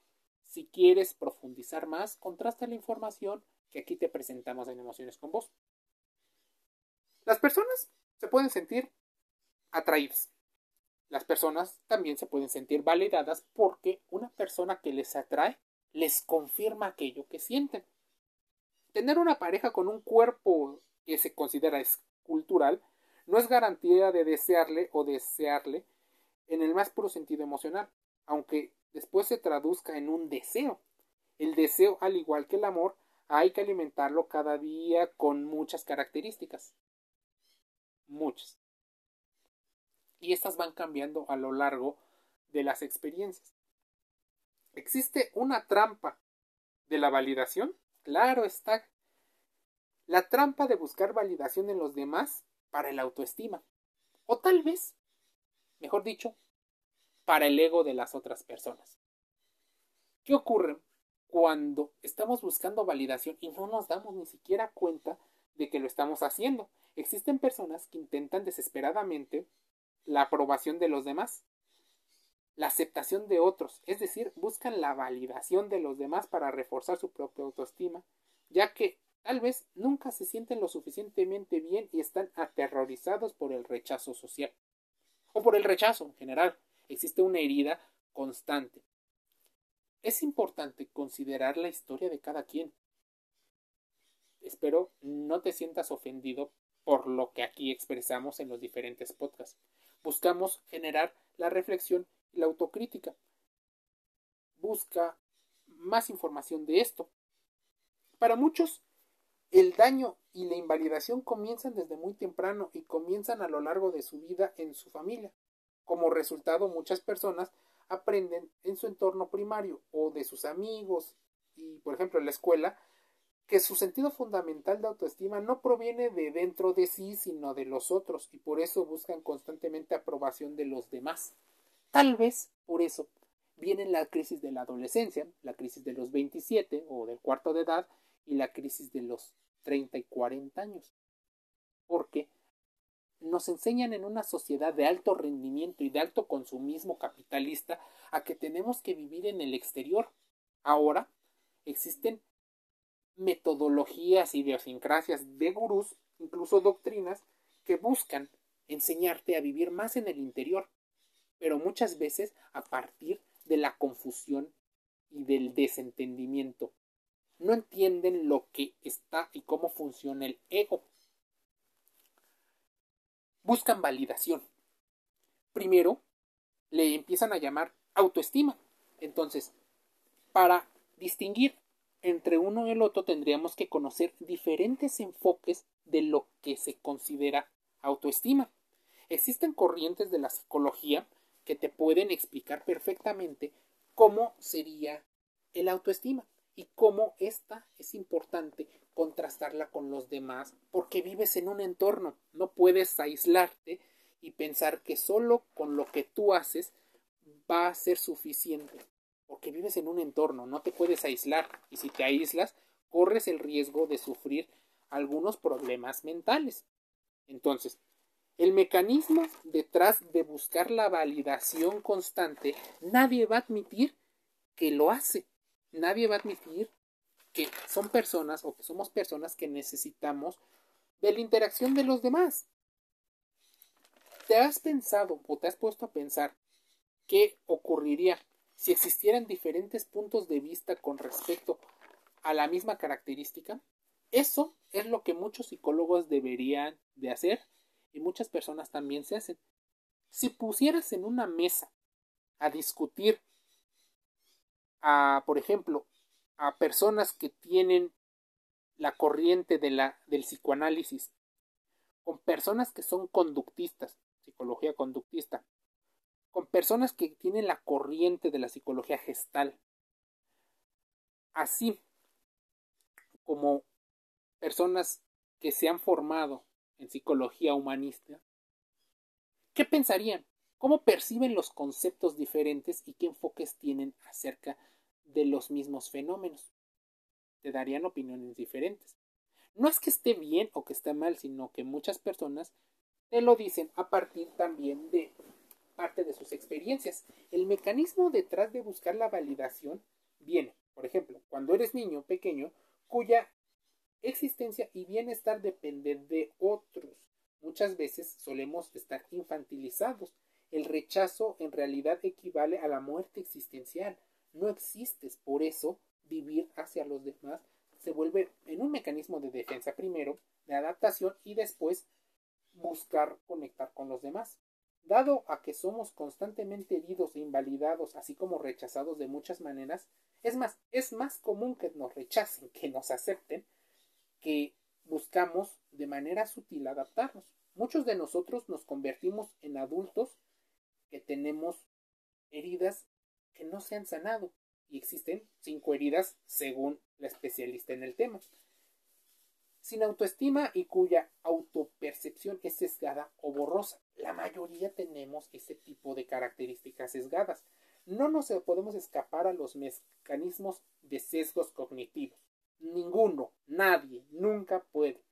Si 0.45 0.67
quieres 0.67 1.15
profundizar 1.15 1.87
más, 1.87 2.17
contrasta 2.17 2.67
la 2.69 2.77
información 2.77 3.43
que 3.73 3.81
aquí 3.81 3.97
te 3.97 4.09
presentamos 4.09 4.69
en 4.69 4.79
Emociones 4.79 5.19
con 5.19 5.33
Vos. 5.33 5.51
Las 7.25 7.39
personas 7.39 7.91
se 8.19 8.29
pueden 8.29 8.51
sentir 8.51 8.91
atraídas. 9.73 10.31
Las 11.09 11.25
personas 11.25 11.81
también 11.89 12.17
se 12.17 12.27
pueden 12.27 12.49
sentir 12.49 12.83
validadas 12.83 13.45
porque 13.55 14.01
una 14.11 14.31
persona 14.31 14.81
que 14.81 14.93
les 14.93 15.17
atrae 15.17 15.59
les 15.93 16.23
confirma 16.23 16.87
aquello 16.87 17.27
que 17.29 17.41
sienten. 17.41 17.85
Tener 18.93 19.19
una 19.19 19.39
pareja 19.39 19.73
con 19.73 19.89
un 19.89 20.01
cuerpo 20.01 20.81
que 21.05 21.19
se 21.19 21.35
considera 21.35 21.81
escultural 21.81 22.81
no 23.27 23.39
es 23.39 23.49
garantía 23.49 24.13
de 24.13 24.25
desearle 24.25 24.89
o 24.93 25.05
desearle 25.05 25.85
en 26.51 26.63
el 26.63 26.75
más 26.75 26.91
puro 26.91 27.09
sentido 27.09 27.43
emocional, 27.43 27.89
aunque 28.27 28.73
después 28.93 29.27
se 29.27 29.39
traduzca 29.39 29.97
en 29.97 30.09
un 30.09 30.29
deseo. 30.29 30.81
El 31.39 31.55
deseo, 31.55 31.97
al 32.01 32.17
igual 32.17 32.47
que 32.47 32.57
el 32.57 32.65
amor, 32.65 32.97
hay 33.29 33.53
que 33.53 33.61
alimentarlo 33.61 34.27
cada 34.27 34.59
día 34.59 35.11
con 35.13 35.45
muchas 35.45 35.85
características. 35.85 36.75
Muchas. 38.09 38.59
Y 40.19 40.33
estas 40.33 40.57
van 40.57 40.73
cambiando 40.73 41.25
a 41.29 41.37
lo 41.37 41.53
largo 41.53 41.97
de 42.53 42.65
las 42.65 42.83
experiencias. 42.83 43.55
¿Existe 44.75 45.31
una 45.35 45.67
trampa 45.67 46.19
de 46.89 46.99
la 46.99 47.09
validación? 47.09 47.77
Claro 48.03 48.45
está. 48.45 48.89
La 50.07 50.29
trampa 50.29 50.67
de 50.67 50.75
buscar 50.75 51.13
validación 51.13 51.71
en 51.71 51.79
los 51.79 51.95
demás 51.95 52.45
para 52.71 52.91
el 52.91 52.99
autoestima. 52.99 53.63
O 54.27 54.39
tal 54.39 54.63
vez, 54.63 54.97
mejor 55.81 56.03
dicho, 56.03 56.35
para 57.25 57.47
el 57.47 57.59
ego 57.59 57.85
de 57.85 57.95
las 57.95 58.15
otras 58.15 58.43
personas. 58.43 58.99
¿Qué 60.25 60.35
ocurre 60.35 60.79
cuando 61.29 61.93
estamos 62.03 62.41
buscando 62.41 62.85
validación 62.85 63.37
y 63.41 63.51
no 63.51 63.67
nos 63.67 63.89
damos 63.89 64.15
ni 64.15 64.27
siquiera 64.27 64.71
cuenta 64.73 65.19
de 65.55 65.69
que 65.71 65.81
lo 65.81 65.87
estamos 65.87 66.23
haciendo? 66.23 66.69
Existen 66.97 67.39
personas 67.39 67.87
que 67.87 67.99
intentan 67.99 68.45
desesperadamente 68.45 69.47
la 70.07 70.23
aprobación 70.23 70.79
de 70.79 70.89
los 70.89 71.05
demás 71.05 71.45
la 72.61 72.67
aceptación 72.67 73.27
de 73.27 73.41
otros, 73.41 73.81
es 73.87 74.01
decir, 74.01 74.35
buscan 74.37 74.83
la 74.83 74.93
validación 74.93 75.71
de 75.71 75.81
los 75.81 75.97
demás 75.97 76.27
para 76.27 76.51
reforzar 76.51 76.99
su 76.99 77.11
propia 77.11 77.47
autoestima, 77.47 78.03
ya 78.51 78.75
que 78.75 78.99
tal 79.23 79.41
vez 79.41 79.67
nunca 79.75 80.11
se 80.11 80.27
sienten 80.27 80.61
lo 80.61 80.69
suficientemente 80.69 81.61
bien 81.61 81.89
y 81.91 82.01
están 82.01 82.31
aterrorizados 82.35 83.33
por 83.33 83.53
el 83.53 83.65
rechazo 83.65 84.13
social 84.13 84.53
o 85.33 85.43
por 85.43 85.57
el 85.57 85.65
rechazo 85.65 86.07
en 86.07 86.15
general. 86.15 86.59
Existe 86.89 87.23
una 87.23 87.39
herida 87.39 87.81
constante. 88.13 88.83
Es 90.03 90.23
importante 90.23 90.89
considerar 90.89 91.57
la 91.57 91.69
historia 91.69 92.09
de 92.09 92.21
cada 92.21 92.45
quien. 92.45 92.73
Espero 94.41 94.93
no 95.01 95.43
te 95.43 95.53
sientas 95.53 95.91
ofendido 95.91 96.53
por 96.85 97.07
lo 97.07 97.33
que 97.33 97.43
aquí 97.43 97.71
expresamos 97.71 98.41
en 98.41 98.49
los 98.49 98.61
diferentes 98.61 99.13
podcasts. 99.13 99.59
Buscamos 100.03 100.63
generar 100.71 101.15
la 101.37 101.51
reflexión 101.51 102.07
la 102.33 102.47
autocrítica. 102.47 103.15
Busca 104.59 105.19
más 105.67 106.11
información 106.11 106.67
de 106.67 106.81
esto. 106.81 107.11
Para 108.19 108.37
muchos, 108.37 108.83
el 109.51 109.73
daño 109.73 110.17
y 110.33 110.45
la 110.45 110.57
invalidación 110.57 111.21
comienzan 111.21 111.75
desde 111.75 111.97
muy 111.97 112.15
temprano 112.15 112.71
y 112.73 112.83
comienzan 112.83 113.43
a 113.43 113.49
lo 113.49 113.61
largo 113.61 113.91
de 113.91 114.03
su 114.03 114.21
vida 114.21 114.53
en 114.57 114.75
su 114.75 114.91
familia. 114.91 115.33
Como 115.85 116.11
resultado, 116.11 116.69
muchas 116.69 117.01
personas 117.01 117.51
aprenden 117.89 118.49
en 118.65 118.77
su 118.77 118.87
entorno 118.87 119.29
primario 119.29 119.81
o 119.93 120.11
de 120.11 120.25
sus 120.25 120.45
amigos 120.45 121.17
y, 121.57 121.79
por 121.79 121.95
ejemplo, 121.95 122.21
en 122.21 122.27
la 122.27 122.31
escuela, 122.31 122.79
que 123.49 123.59
su 123.59 123.75
sentido 123.75 124.13
fundamental 124.13 124.81
de 124.81 124.87
autoestima 124.87 125.41
no 125.41 125.61
proviene 125.61 126.11
de 126.11 126.31
dentro 126.31 126.73
de 126.73 126.87
sí, 126.87 127.17
sino 127.17 127.53
de 127.53 127.65
los 127.65 127.91
otros, 127.91 128.29
y 128.33 128.39
por 128.39 128.61
eso 128.61 128.87
buscan 128.87 129.21
constantemente 129.23 129.97
aprobación 129.97 130.55
de 130.55 130.67
los 130.67 130.89
demás. 130.89 131.35
Tal 131.91 132.15
vez 132.15 132.49
por 132.67 132.81
eso 132.81 133.09
viene 133.57 133.87
la 133.87 134.07
crisis 134.07 134.41
de 134.41 134.53
la 134.53 134.63
adolescencia, 134.63 135.27
la 135.43 135.55
crisis 135.55 135.85
de 135.85 135.93
los 135.93 136.13
27 136.13 136.87
o 136.89 137.07
del 137.07 137.19
cuarto 137.19 137.53
de 137.53 137.63
edad 137.63 137.89
y 138.25 138.37
la 138.37 138.53
crisis 138.53 138.93
de 138.93 139.03
los 139.03 139.35
30 139.63 139.99
y 139.99 140.03
40 140.05 140.61
años. 140.61 140.93
Porque 141.87 142.29
nos 143.21 143.49
enseñan 143.49 143.93
en 143.93 144.05
una 144.05 144.23
sociedad 144.23 144.73
de 144.73 144.87
alto 144.87 145.15
rendimiento 145.15 145.85
y 145.85 145.91
de 145.91 146.01
alto 146.01 146.27
consumismo 146.27 146.99
capitalista 146.99 147.79
a 148.11 148.25
que 148.25 148.35
tenemos 148.35 148.81
que 148.81 148.95
vivir 148.95 149.27
en 149.27 149.41
el 149.41 149.55
exterior. 149.55 150.11
Ahora 150.63 151.11
existen 151.67 152.21
metodologías, 153.17 154.35
idiosincrasias 154.35 155.39
de 155.39 155.53
gurús, 155.53 155.95
incluso 156.19 156.61
doctrinas, 156.61 157.23
que 157.65 157.77
buscan 157.77 158.31
enseñarte 158.69 159.37
a 159.37 159.41
vivir 159.41 159.71
más 159.71 159.97
en 159.97 160.09
el 160.09 160.19
interior, 160.19 160.69
pero 161.39 161.59
muchas 161.59 161.99
veces 161.99 162.35
a 162.53 162.63
partir 162.63 163.21
de 163.45 163.59
la 163.59 163.77
confusión 163.77 164.53
y 165.11 165.25
del 165.25 165.55
desentendimiento. 165.55 166.73
No 167.41 167.55
entienden 167.55 168.29
lo 168.29 168.45
que 168.53 168.75
está 168.85 169.31
y 169.33 169.41
cómo 169.41 169.71
funciona 169.71 170.27
el 170.27 170.39
ego. 170.51 170.83
Buscan 173.43 173.81
validación. 173.81 174.43
Primero, 175.55 176.03
le 176.71 176.95
empiezan 176.95 177.33
a 177.33 177.39
llamar 177.39 177.73
autoestima. 177.95 178.59
Entonces, 178.99 179.55
para 180.33 180.69
distinguir 180.99 181.57
entre 182.03 182.37
uno 182.37 182.67
y 182.67 182.73
el 182.73 182.83
otro 182.83 183.05
tendríamos 183.05 183.57
que 183.57 183.71
conocer 183.71 184.13
diferentes 184.19 185.01
enfoques 185.01 185.65
de 185.87 186.03
lo 186.03 186.27
que 186.43 186.59
se 186.59 186.75
considera 186.75 187.51
autoestima. 187.81 188.51
Existen 189.09 189.55
corrientes 189.55 190.11
de 190.11 190.19
la 190.19 190.29
psicología 190.29 191.09
que 191.47 191.57
te 191.57 191.71
pueden 191.71 192.11
explicar 192.11 192.67
perfectamente 192.67 193.51
cómo 193.95 194.35
sería 194.39 195.03
el 195.55 195.71
autoestima 195.71 196.27
y 196.57 196.69
cómo 196.75 197.15
esta 197.19 197.67
es 197.79 197.95
importante 197.95 198.67
contrastarla 198.95 199.71
con 199.71 199.91
los 199.91 200.09
demás 200.11 200.55
porque 200.71 201.03
vives 201.03 201.37
en 201.37 201.49
un 201.49 201.61
entorno, 201.61 202.15
no 202.33 202.53
puedes 202.53 202.99
aislarte 203.01 203.81
y 204.21 204.33
pensar 204.33 204.83
que 204.83 204.97
solo 204.97 205.43
con 205.55 205.77
lo 205.77 205.91
que 205.91 206.05
tú 206.05 206.35
haces 206.35 206.73
va 207.51 207.69
a 207.69 207.75
ser 207.75 207.97
suficiente 207.97 208.79
porque 209.31 209.53
vives 209.53 209.77
en 209.77 209.87
un 209.87 210.01
entorno, 210.01 210.45
no 210.45 210.61
te 210.61 210.73
puedes 210.73 211.05
aislar 211.05 211.49
y 211.71 211.77
si 211.77 211.89
te 211.89 212.03
aíslas 212.03 212.57
corres 212.89 213.29
el 213.29 213.39
riesgo 213.39 213.87
de 213.87 213.97
sufrir 213.97 214.49
algunos 214.91 215.37
problemas 215.37 216.05
mentales. 216.05 216.65
Entonces, 217.29 217.79
el 218.39 218.53
mecanismo 218.53 219.23
detrás 219.45 220.13
de 220.13 220.25
buscar 220.25 220.73
la 220.73 220.89
validación 220.89 221.81
constante, 221.81 222.57
nadie 222.81 223.25
va 223.27 223.37
a 223.37 223.41
admitir 223.41 223.95
que 224.57 224.73
lo 224.73 224.91
hace. 224.91 225.25
Nadie 225.73 226.07
va 226.07 226.17
a 226.17 226.19
admitir 226.19 226.71
que 227.33 227.49
son 227.69 227.89
personas 227.89 228.45
o 228.45 228.55
que 228.55 228.63
somos 228.63 228.91
personas 228.91 229.37
que 229.37 229.49
necesitamos 229.49 230.39
de 231.01 231.13
la 231.13 231.21
interacción 231.21 231.75
de 231.75 231.85
los 231.85 232.03
demás. 232.03 232.47
¿Te 234.27 234.37
has 234.37 234.59
pensado 234.59 235.21
o 235.27 235.37
te 235.37 235.47
has 235.47 235.57
puesto 235.57 235.87
a 235.87 235.91
pensar 235.91 236.35
qué 237.07 237.39
ocurriría 237.47 238.19
si 238.61 238.73
existieran 238.73 239.27
diferentes 239.27 239.87
puntos 239.87 240.29
de 240.29 240.39
vista 240.39 240.77
con 240.77 240.99
respecto 240.99 241.59
a 242.23 242.35
la 242.35 242.47
misma 242.47 242.77
característica, 242.77 243.59
eso 244.13 244.55
es 244.73 244.85
lo 244.85 245.03
que 245.03 245.15
muchos 245.15 245.47
psicólogos 245.47 246.11
deberían 246.11 246.79
de 246.95 247.11
hacer 247.11 247.41
y 247.95 248.01
muchas 248.01 248.29
personas 248.29 248.71
también 248.71 249.05
se 249.05 249.17
hacen. 249.17 249.39
Si 250.11 250.29
pusieras 250.29 250.93
en 250.93 251.05
una 251.05 251.27
mesa 251.27 251.73
a 252.39 252.51
discutir 252.51 253.21
a, 254.83 255.23
por 255.27 255.39
ejemplo, 255.39 255.87
a 256.37 256.57
personas 256.57 257.13
que 257.13 257.29
tienen 257.29 257.93
la 258.77 258.93
corriente 258.93 259.59
de 259.59 259.71
la, 259.71 259.99
del 260.07 260.23
psicoanálisis 260.23 261.13
con 262.05 262.19
personas 262.19 262.73
que 262.73 262.83
son 262.83 263.09
conductistas, 263.09 263.97
psicología 264.25 264.75
conductista, 264.75 265.45
con 266.31 266.47
personas 266.47 266.93
que 266.93 267.11
tienen 267.11 267.47
la 267.47 267.61
corriente 267.61 268.31
de 268.31 268.39
la 268.39 268.49
psicología 268.49 268.99
gestal. 268.99 269.59
Así 271.35 271.81
como 273.25 273.65
personas 274.39 275.03
que 275.41 275.53
se 275.53 275.69
han 275.69 275.79
formado 275.79 276.45
en 276.79 276.89
psicología 276.89 277.55
humanista, 277.55 278.21
¿qué 279.55 279.65
pensarían? 279.65 280.25
¿Cómo 280.61 280.83
perciben 280.83 281.35
los 281.35 281.49
conceptos 281.49 282.19
diferentes 282.19 282.83
y 282.85 282.93
qué 282.93 283.07
enfoques 283.07 283.55
tienen 283.55 283.95
acerca 284.11 284.59
de 285.05 285.25
los 285.25 285.51
mismos 285.51 285.91
fenómenos? 285.91 286.53
Te 287.41 287.51
darían 287.51 287.87
opiniones 287.87 288.37
diferentes. 288.37 288.95
No 289.55 289.69
es 289.71 289.81
que 289.81 289.89
esté 289.89 290.13
bien 290.13 290.51
o 290.53 290.63
que 290.63 290.75
esté 290.75 290.93
mal, 290.93 291.17
sino 291.17 291.51
que 291.51 291.65
muchas 291.65 291.99
personas 291.99 292.53
te 293.09 293.23
lo 293.23 293.37
dicen 293.37 293.71
a 293.75 293.89
partir 293.89 294.29
también 294.37 294.91
de 294.91 295.11
parte 295.77 296.05
de 296.05 296.13
sus 296.13 296.31
experiencias. 296.31 297.07
El 297.31 297.47
mecanismo 297.47 298.11
detrás 298.11 298.53
de 298.53 298.61
buscar 298.61 298.95
la 298.97 299.09
validación 299.09 299.83
viene, 300.19 300.55
por 300.75 300.85
ejemplo, 300.85 301.23
cuando 301.31 301.55
eres 301.55 301.75
niño 301.75 302.03
pequeño 302.03 302.53
cuya 302.87 303.31
existencia 304.03 304.69
y 304.75 304.85
bienestar 304.85 305.41
dependen 305.41 306.07
de 306.09 306.35
otros. 306.39 307.09
Muchas 307.41 307.79
veces 307.79 308.15
solemos 308.19 308.77
estar 308.77 309.07
infantilizados. 309.11 310.13
El 310.51 310.65
rechazo 310.65 311.37
en 311.39 311.53
realidad 311.53 311.99
equivale 312.03 312.59
a 312.59 312.69
la 312.69 312.81
muerte 312.81 313.21
existencial. 313.21 313.97
No 314.33 314.49
existes, 314.49 315.17
por 315.17 315.43
eso 315.43 315.79
vivir 316.09 316.51
hacia 316.57 316.85
los 316.85 317.05
demás 317.05 317.41
se 317.81 317.93
vuelve 317.93 318.31
en 318.47 318.63
un 318.63 318.71
mecanismo 318.71 319.21
de 319.21 319.31
defensa 319.31 319.75
primero, 319.75 320.19
de 320.47 320.55
adaptación 320.55 321.15
y 321.25 321.35
después 321.35 321.87
buscar 322.53 323.17
conectar 323.27 323.73
con 323.75 323.89
los 323.89 324.03
demás. 324.03 324.39
Dado 324.85 325.25
a 325.29 325.43
que 325.43 325.55
somos 325.55 325.93
constantemente 325.93 326.77
heridos 326.77 327.15
e 327.15 327.21
invalidados, 327.21 327.97
así 327.97 328.15
como 328.15 328.39
rechazados 328.39 328.99
de 328.99 329.09
muchas 329.09 329.41
maneras, 329.41 329.87
es 330.23 330.37
más, 330.37 330.59
es 330.73 330.93
más 330.93 331.19
común 331.19 331.55
que 331.55 331.71
nos 331.75 331.95
rechacen 331.95 332.51
que 332.51 332.69
nos 332.69 332.91
acepten, 332.91 333.45
que 334.21 334.55
buscamos 334.85 335.61
de 335.71 335.87
manera 335.87 336.27
sutil 336.27 336.67
adaptarnos. 336.67 337.25
Muchos 337.55 337.87
de 337.87 337.95
nosotros 337.95 338.49
nos 338.49 338.65
convertimos 338.65 339.31
en 339.43 339.57
adultos 339.57 340.19
que 340.91 341.01
tenemos 341.01 341.65
heridas 342.31 342.87
que 343.33 343.45
no 343.45 343.61
se 343.61 343.77
han 343.77 343.87
sanado 343.87 344.33
y 344.69 344.79
existen 344.79 345.27
cinco 345.41 345.75
heridas 345.75 346.17
según 346.27 346.81
la 346.99 347.09
especialista 347.09 347.73
en 347.73 347.83
el 347.83 347.95
tema 347.95 348.21
sin 349.61 349.83
autoestima 349.83 350.51
y 350.55 350.65
cuya 350.65 351.11
autopercepción 351.23 352.41
es 352.43 352.57
sesgada 352.57 353.13
o 353.19 353.33
borrosa. 353.33 353.81
La 353.97 354.13
mayoría 354.13 354.73
tenemos 354.75 355.29
ese 355.33 355.55
tipo 355.55 355.95
de 355.95 356.07
características 356.07 356.93
sesgadas. 356.93 357.45
No 357.87 358.09
nos 358.09 358.31
podemos 358.45 358.75
escapar 358.75 359.27
a 359.27 359.33
los 359.33 359.57
mecanismos 359.57 360.61
de 360.83 360.99
sesgos 360.99 361.53
cognitivos. 361.53 362.19
Ninguno, 362.59 363.33
nadie, 363.47 364.05
nunca 364.11 364.65
puede. 364.73 365.03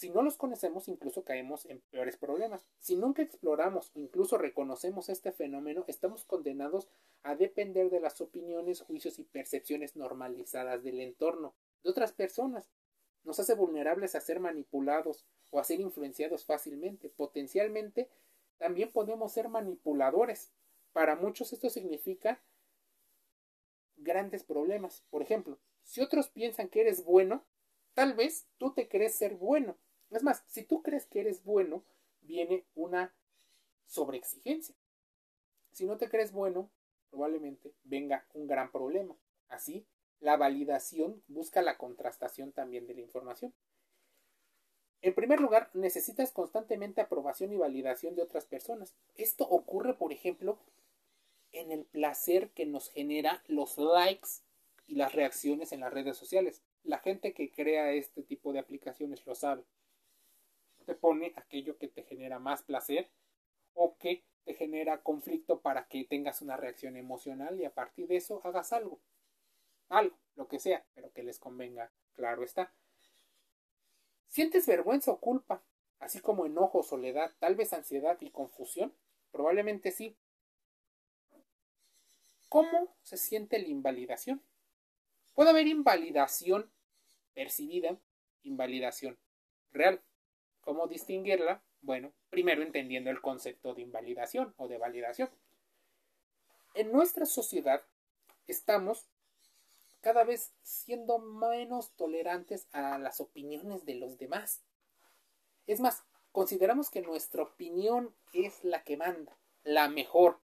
Si 0.00 0.08
no 0.08 0.22
los 0.22 0.38
conocemos, 0.38 0.88
incluso 0.88 1.24
caemos 1.24 1.66
en 1.66 1.82
peores 1.90 2.16
problemas. 2.16 2.66
Si 2.78 2.96
nunca 2.96 3.20
exploramos 3.20 3.92
o 3.94 4.00
incluso 4.00 4.38
reconocemos 4.38 5.10
este 5.10 5.30
fenómeno, 5.30 5.84
estamos 5.88 6.24
condenados 6.24 6.88
a 7.22 7.36
depender 7.36 7.90
de 7.90 8.00
las 8.00 8.22
opiniones, 8.22 8.80
juicios 8.80 9.18
y 9.18 9.24
percepciones 9.24 9.96
normalizadas 9.96 10.82
del 10.82 11.00
entorno, 11.00 11.54
de 11.82 11.90
otras 11.90 12.12
personas, 12.12 12.70
nos 13.24 13.40
hace 13.40 13.54
vulnerables 13.54 14.14
a 14.14 14.22
ser 14.22 14.40
manipulados 14.40 15.26
o 15.50 15.60
a 15.60 15.64
ser 15.64 15.80
influenciados 15.80 16.46
fácilmente. 16.46 17.10
Potencialmente 17.10 18.08
también 18.56 18.92
podemos 18.92 19.34
ser 19.34 19.50
manipuladores. 19.50 20.50
Para 20.94 21.14
muchos 21.14 21.52
esto 21.52 21.68
significa 21.68 22.42
grandes 23.98 24.44
problemas. 24.44 25.04
Por 25.10 25.20
ejemplo, 25.20 25.58
si 25.82 26.00
otros 26.00 26.30
piensan 26.30 26.70
que 26.70 26.80
eres 26.80 27.04
bueno, 27.04 27.44
tal 27.92 28.14
vez 28.14 28.46
tú 28.56 28.72
te 28.72 28.88
crees 28.88 29.14
ser 29.14 29.34
bueno. 29.34 29.76
Es 30.10 30.22
más, 30.22 30.42
si 30.46 30.64
tú 30.64 30.82
crees 30.82 31.06
que 31.06 31.20
eres 31.20 31.44
bueno, 31.44 31.84
viene 32.20 32.64
una 32.74 33.14
sobreexigencia. 33.86 34.74
Si 35.72 35.86
no 35.86 35.96
te 35.96 36.08
crees 36.08 36.32
bueno, 36.32 36.70
probablemente 37.10 37.72
venga 37.84 38.26
un 38.34 38.46
gran 38.46 38.70
problema. 38.70 39.16
Así, 39.48 39.86
la 40.20 40.36
validación 40.36 41.22
busca 41.28 41.62
la 41.62 41.78
contrastación 41.78 42.52
también 42.52 42.86
de 42.86 42.94
la 42.94 43.00
información. 43.00 43.54
En 45.02 45.14
primer 45.14 45.40
lugar, 45.40 45.70
necesitas 45.72 46.30
constantemente 46.30 47.00
aprobación 47.00 47.52
y 47.52 47.56
validación 47.56 48.14
de 48.16 48.22
otras 48.22 48.44
personas. 48.44 48.94
Esto 49.16 49.44
ocurre, 49.48 49.94
por 49.94 50.12
ejemplo, 50.12 50.58
en 51.52 51.72
el 51.72 51.84
placer 51.84 52.50
que 52.50 52.66
nos 52.66 52.90
genera 52.90 53.42
los 53.46 53.78
likes 53.78 54.28
y 54.86 54.96
las 54.96 55.14
reacciones 55.14 55.72
en 55.72 55.80
las 55.80 55.92
redes 55.92 56.16
sociales. 56.16 56.62
La 56.84 56.98
gente 56.98 57.32
que 57.32 57.50
crea 57.50 57.92
este 57.92 58.22
tipo 58.22 58.52
de 58.52 58.58
aplicaciones 58.58 59.24
lo 59.26 59.34
sabe. 59.34 59.64
Te 61.00 61.06
pone 61.08 61.32
aquello 61.36 61.78
que 61.78 61.88
te 61.88 62.02
genera 62.02 62.38
más 62.38 62.62
placer 62.62 63.08
o 63.72 63.96
que 63.96 64.22
te 64.44 64.52
genera 64.52 65.02
conflicto 65.02 65.60
para 65.60 65.86
que 65.86 66.04
tengas 66.04 66.42
una 66.42 66.58
reacción 66.58 66.98
emocional 66.98 67.58
y 67.58 67.64
a 67.64 67.72
partir 67.72 68.06
de 68.06 68.16
eso 68.16 68.42
hagas 68.44 68.74
algo 68.74 69.00
algo, 69.90 70.16
lo 70.36 70.48
que 70.48 70.58
sea, 70.58 70.84
pero 70.94 71.12
que 71.12 71.22
les 71.22 71.38
convenga, 71.38 71.90
claro 72.14 72.44
está. 72.44 72.72
¿Sientes 74.28 74.66
vergüenza 74.66 75.10
o 75.10 75.18
culpa, 75.18 75.62
así 75.98 76.20
como 76.20 76.46
enojo, 76.46 76.82
soledad, 76.82 77.32
tal 77.38 77.56
vez 77.56 77.72
ansiedad 77.72 78.16
y 78.20 78.30
confusión? 78.30 78.94
Probablemente 79.32 79.90
sí. 79.90 80.16
¿Cómo 82.48 82.94
se 83.02 83.16
siente 83.16 83.58
la 83.58 83.68
invalidación? 83.68 84.42
Puede 85.34 85.50
haber 85.50 85.66
invalidación 85.66 86.70
percibida, 87.34 87.98
invalidación 88.42 89.18
real. 89.72 90.02
¿Cómo 90.60 90.86
distinguirla? 90.86 91.62
Bueno, 91.82 92.12
primero 92.28 92.62
entendiendo 92.62 93.10
el 93.10 93.20
concepto 93.20 93.74
de 93.74 93.82
invalidación 93.82 94.54
o 94.56 94.68
de 94.68 94.78
validación. 94.78 95.30
En 96.74 96.92
nuestra 96.92 97.26
sociedad 97.26 97.82
estamos 98.46 99.08
cada 100.00 100.24
vez 100.24 100.52
siendo 100.62 101.18
menos 101.18 101.92
tolerantes 101.92 102.68
a 102.72 102.98
las 102.98 103.20
opiniones 103.20 103.84
de 103.84 103.94
los 103.94 104.18
demás. 104.18 104.62
Es 105.66 105.80
más, 105.80 106.04
consideramos 106.32 106.90
que 106.90 107.02
nuestra 107.02 107.42
opinión 107.42 108.14
es 108.32 108.64
la 108.64 108.82
que 108.84 108.96
manda, 108.96 109.36
la 109.62 109.88
mejor. 109.88 110.40